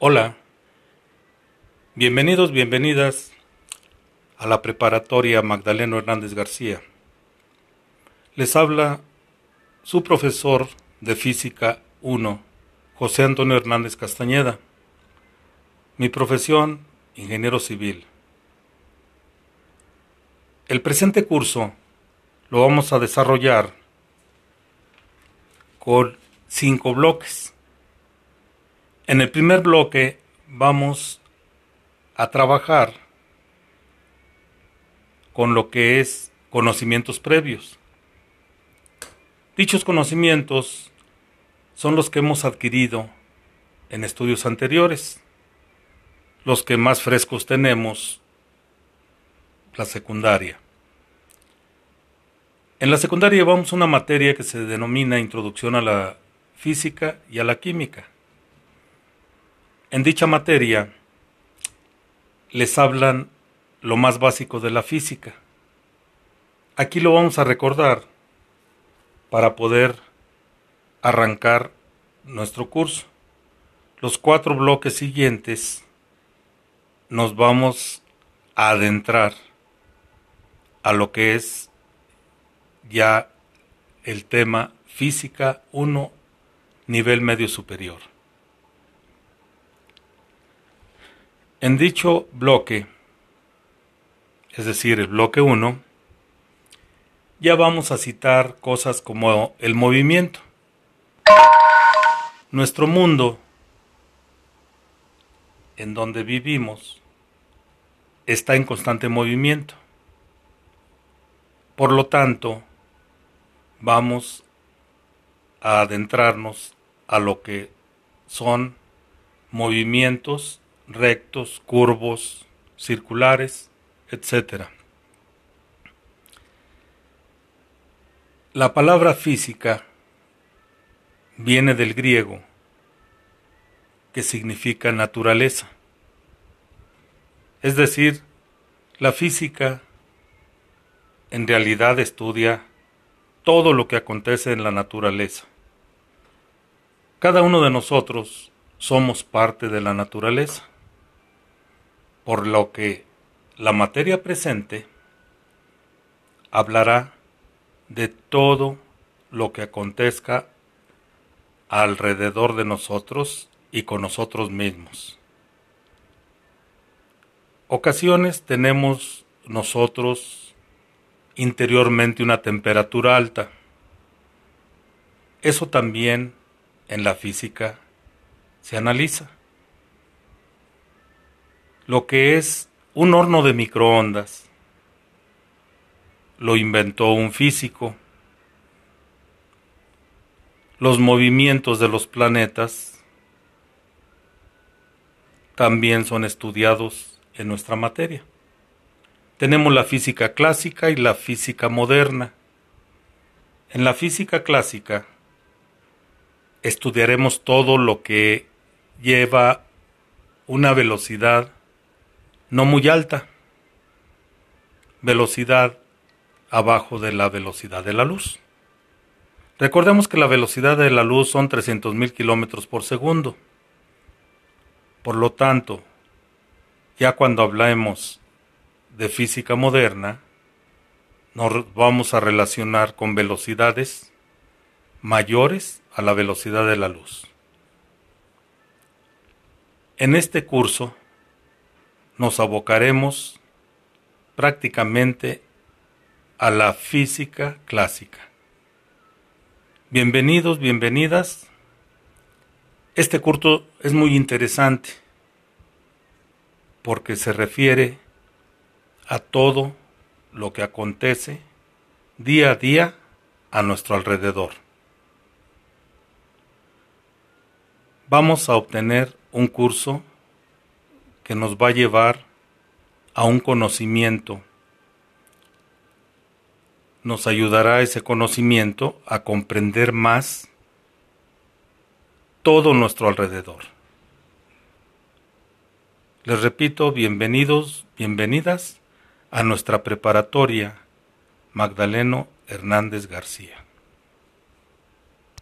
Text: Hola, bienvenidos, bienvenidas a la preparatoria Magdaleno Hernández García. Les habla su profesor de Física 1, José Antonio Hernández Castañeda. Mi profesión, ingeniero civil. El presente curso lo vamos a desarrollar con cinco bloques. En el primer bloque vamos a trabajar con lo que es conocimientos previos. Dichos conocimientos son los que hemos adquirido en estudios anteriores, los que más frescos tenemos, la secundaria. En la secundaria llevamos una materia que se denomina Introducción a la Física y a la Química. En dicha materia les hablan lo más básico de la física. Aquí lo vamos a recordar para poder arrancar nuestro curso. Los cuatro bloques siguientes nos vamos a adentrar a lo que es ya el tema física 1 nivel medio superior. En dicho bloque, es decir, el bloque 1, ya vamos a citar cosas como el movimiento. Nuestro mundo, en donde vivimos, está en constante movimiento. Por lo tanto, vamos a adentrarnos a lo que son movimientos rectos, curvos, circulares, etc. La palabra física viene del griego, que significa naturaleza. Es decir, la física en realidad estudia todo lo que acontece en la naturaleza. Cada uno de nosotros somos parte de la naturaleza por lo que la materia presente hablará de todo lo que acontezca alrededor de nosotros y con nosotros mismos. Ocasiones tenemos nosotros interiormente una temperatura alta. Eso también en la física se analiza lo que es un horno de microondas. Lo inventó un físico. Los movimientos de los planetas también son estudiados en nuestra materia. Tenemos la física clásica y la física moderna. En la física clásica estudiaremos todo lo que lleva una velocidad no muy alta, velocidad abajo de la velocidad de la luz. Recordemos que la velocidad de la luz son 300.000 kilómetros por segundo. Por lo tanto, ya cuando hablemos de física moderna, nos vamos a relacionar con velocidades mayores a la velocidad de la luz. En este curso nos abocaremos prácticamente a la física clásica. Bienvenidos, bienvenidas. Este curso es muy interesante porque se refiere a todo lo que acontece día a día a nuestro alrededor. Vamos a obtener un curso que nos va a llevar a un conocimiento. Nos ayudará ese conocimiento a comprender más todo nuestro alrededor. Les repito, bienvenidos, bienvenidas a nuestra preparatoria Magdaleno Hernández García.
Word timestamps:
Hola, 0.00 0.36
bienvenidos, 1.96 2.52
bienvenidas 2.52 3.32
a 4.36 4.46
la 4.46 4.62
preparatoria 4.62 5.42
Magdaleno 5.42 5.98
Hernández 5.98 6.34
García. 6.34 6.80
Les 8.36 8.54
habla 8.54 9.00
su 9.82 10.04
profesor 10.04 10.68
de 11.00 11.16
Física 11.16 11.80
1, 12.02 12.40
José 12.94 13.24
Antonio 13.24 13.56
Hernández 13.56 13.96
Castañeda. 13.96 14.60
Mi 15.96 16.08
profesión, 16.08 16.78
ingeniero 17.16 17.58
civil. 17.58 18.06
El 20.68 20.80
presente 20.80 21.24
curso 21.24 21.72
lo 22.50 22.60
vamos 22.60 22.92
a 22.92 23.00
desarrollar 23.00 23.74
con 25.80 26.16
cinco 26.46 26.94
bloques. 26.94 27.52
En 29.08 29.22
el 29.22 29.30
primer 29.30 29.62
bloque 29.62 30.18
vamos 30.48 31.22
a 32.14 32.30
trabajar 32.30 32.92
con 35.32 35.54
lo 35.54 35.70
que 35.70 35.98
es 35.98 36.30
conocimientos 36.50 37.18
previos. 37.18 37.78
Dichos 39.56 39.82
conocimientos 39.82 40.92
son 41.74 41.96
los 41.96 42.10
que 42.10 42.18
hemos 42.18 42.44
adquirido 42.44 43.08
en 43.88 44.04
estudios 44.04 44.44
anteriores, 44.44 45.22
los 46.44 46.62
que 46.62 46.76
más 46.76 47.00
frescos 47.00 47.46
tenemos, 47.46 48.20
la 49.74 49.86
secundaria. 49.86 50.60
En 52.78 52.90
la 52.90 52.98
secundaria 52.98 53.38
llevamos 53.38 53.72
una 53.72 53.86
materia 53.86 54.34
que 54.34 54.42
se 54.42 54.66
denomina 54.66 55.18
Introducción 55.18 55.76
a 55.76 55.80
la 55.80 56.18
Física 56.56 57.20
y 57.30 57.38
a 57.38 57.44
la 57.44 57.58
Química. 57.58 58.04
En 59.90 60.02
dicha 60.02 60.26
materia 60.26 60.92
les 62.50 62.76
hablan 62.76 63.30
lo 63.80 63.96
más 63.96 64.18
básico 64.18 64.60
de 64.60 64.70
la 64.70 64.82
física. 64.82 65.34
Aquí 66.76 67.00
lo 67.00 67.14
vamos 67.14 67.38
a 67.38 67.44
recordar 67.44 68.02
para 69.30 69.56
poder 69.56 69.96
arrancar 71.00 71.70
nuestro 72.24 72.68
curso. 72.68 73.06
Los 74.00 74.18
cuatro 74.18 74.54
bloques 74.54 74.94
siguientes 74.94 75.82
nos 77.08 77.34
vamos 77.34 78.02
a 78.56 78.68
adentrar 78.68 79.32
a 80.82 80.92
lo 80.92 81.12
que 81.12 81.34
es 81.34 81.70
ya 82.90 83.30
el 84.04 84.26
tema 84.26 84.72
física 84.86 85.62
1 85.72 86.12
nivel 86.86 87.22
medio 87.22 87.48
superior. 87.48 88.17
En 91.60 91.76
dicho 91.76 92.28
bloque, 92.30 92.86
es 94.52 94.64
decir, 94.64 95.00
el 95.00 95.08
bloque 95.08 95.40
1, 95.40 95.80
ya 97.40 97.56
vamos 97.56 97.90
a 97.90 97.98
citar 97.98 98.58
cosas 98.60 99.02
como 99.02 99.56
el 99.58 99.74
movimiento. 99.74 100.38
Nuestro 102.52 102.86
mundo, 102.86 103.40
en 105.76 105.94
donde 105.94 106.22
vivimos, 106.22 107.02
está 108.26 108.54
en 108.54 108.62
constante 108.62 109.08
movimiento. 109.08 109.74
Por 111.74 111.90
lo 111.90 112.06
tanto, 112.06 112.62
vamos 113.80 114.44
a 115.60 115.80
adentrarnos 115.80 116.76
a 117.08 117.18
lo 117.18 117.42
que 117.42 117.68
son 118.28 118.76
movimientos 119.50 120.60
rectos, 120.88 121.62
curvos, 121.66 122.46
circulares, 122.76 123.70
etc. 124.10 124.64
La 128.54 128.72
palabra 128.72 129.14
física 129.14 129.84
viene 131.36 131.74
del 131.74 131.94
griego, 131.94 132.40
que 134.12 134.22
significa 134.22 134.90
naturaleza. 134.90 135.68
Es 137.62 137.76
decir, 137.76 138.22
la 138.98 139.12
física 139.12 139.82
en 141.30 141.46
realidad 141.46 141.98
estudia 141.98 142.64
todo 143.42 143.72
lo 143.72 143.86
que 143.86 143.96
acontece 143.96 144.52
en 144.52 144.64
la 144.64 144.70
naturaleza. 144.70 145.44
Cada 147.18 147.42
uno 147.42 147.62
de 147.62 147.70
nosotros 147.70 148.50
somos 148.78 149.24
parte 149.24 149.68
de 149.68 149.80
la 149.80 149.92
naturaleza 149.92 150.68
por 152.28 152.46
lo 152.46 152.72
que 152.72 153.06
la 153.56 153.72
materia 153.72 154.22
presente 154.22 154.86
hablará 156.50 157.14
de 157.88 158.08
todo 158.08 158.76
lo 159.30 159.54
que 159.54 159.62
acontezca 159.62 160.46
alrededor 161.70 162.54
de 162.54 162.66
nosotros 162.66 163.48
y 163.72 163.84
con 163.84 164.02
nosotros 164.02 164.50
mismos. 164.50 165.18
Ocasiones 167.66 168.42
tenemos 168.42 169.24
nosotros 169.46 170.54
interiormente 171.34 172.22
una 172.22 172.42
temperatura 172.42 173.16
alta. 173.16 173.48
Eso 175.40 175.70
también 175.70 176.34
en 176.88 177.04
la 177.04 177.14
física 177.14 177.78
se 178.60 178.76
analiza 178.76 179.30
lo 181.88 182.06
que 182.06 182.36
es 182.36 182.68
un 182.92 183.14
horno 183.14 183.42
de 183.42 183.54
microondas. 183.54 184.44
Lo 186.38 186.56
inventó 186.56 187.12
un 187.12 187.32
físico. 187.32 187.96
Los 190.78 190.98
movimientos 190.98 191.80
de 191.80 191.88
los 191.88 192.06
planetas 192.06 193.02
también 195.54 196.04
son 196.04 196.26
estudiados 196.26 197.18
en 197.34 197.48
nuestra 197.48 197.74
materia. 197.74 198.22
Tenemos 199.38 199.72
la 199.72 199.84
física 199.84 200.34
clásica 200.34 200.90
y 200.90 200.96
la 200.96 201.14
física 201.14 201.70
moderna. 201.70 202.34
En 203.70 203.84
la 203.84 203.94
física 203.94 204.42
clásica 204.44 205.06
estudiaremos 206.62 207.44
todo 207.44 207.78
lo 207.78 208.02
que 208.02 208.46
lleva 209.00 209.64
una 210.46 210.74
velocidad 210.74 211.52
no 212.50 212.64
muy 212.64 212.88
alta, 212.88 213.26
velocidad 215.02 215.78
abajo 216.50 216.98
de 216.98 217.12
la 217.12 217.28
velocidad 217.28 217.84
de 217.84 217.92
la 217.92 218.04
luz. 218.04 218.38
Recordemos 219.58 220.08
que 220.08 220.18
la 220.18 220.26
velocidad 220.26 220.76
de 220.76 220.90
la 220.90 221.02
luz 221.02 221.30
son 221.30 221.48
300.000 221.48 222.12
kilómetros 222.12 222.66
por 222.66 222.84
segundo. 222.84 223.36
Por 225.02 225.16
lo 225.16 225.32
tanto, 225.32 225.82
ya 226.98 227.16
cuando 227.16 227.42
hablemos 227.42 228.20
de 228.96 229.08
física 229.08 229.56
moderna, 229.56 230.20
nos 231.34 231.72
vamos 231.74 232.14
a 232.14 232.20
relacionar 232.20 232.94
con 232.94 233.14
velocidades 233.14 234.12
mayores 235.02 235.82
a 235.94 236.02
la 236.02 236.12
velocidad 236.12 236.66
de 236.66 236.76
la 236.76 236.88
luz. 236.88 237.26
En 239.96 240.14
este 240.14 240.44
curso 240.44 240.94
nos 242.18 242.40
abocaremos 242.40 243.40
prácticamente 244.34 245.40
a 246.36 246.50
la 246.50 246.74
física 246.74 247.58
clásica. 247.64 248.18
Bienvenidos, 249.90 250.58
bienvenidas. 250.58 251.46
Este 252.96 253.20
curso 253.20 253.64
es 253.80 253.92
muy 253.92 254.16
interesante 254.16 254.90
porque 256.82 257.14
se 257.16 257.32
refiere 257.32 257.98
a 259.06 259.20
todo 259.20 259.74
lo 260.32 260.52
que 260.52 260.62
acontece 260.62 261.40
día 262.18 262.50
a 262.50 262.54
día 262.56 262.96
a 263.52 263.62
nuestro 263.62 263.94
alrededor. 263.94 264.50
Vamos 268.08 268.48
a 268.48 268.56
obtener 268.56 269.16
un 269.30 269.46
curso 269.46 270.02
que 271.28 271.34
nos 271.34 271.56
va 271.56 271.68
a 271.68 271.72
llevar 271.72 272.24
a 273.12 273.24
un 273.24 273.38
conocimiento. 273.38 274.40
Nos 277.02 277.26
ayudará 277.26 277.82
ese 277.82 278.00
conocimiento 278.00 278.98
a 279.04 279.24
comprender 279.24 279.92
más 279.92 280.48
todo 282.42 282.72
nuestro 282.72 283.08
alrededor. 283.08 283.64
Les 286.24 286.40
repito, 286.40 286.92
bienvenidos, 286.92 287.84
bienvenidas 287.98 288.80
a 289.30 289.42
nuestra 289.42 289.82
preparatoria 289.82 290.78
Magdaleno 291.52 292.26
Hernández 292.46 293.06
García. 293.06 293.67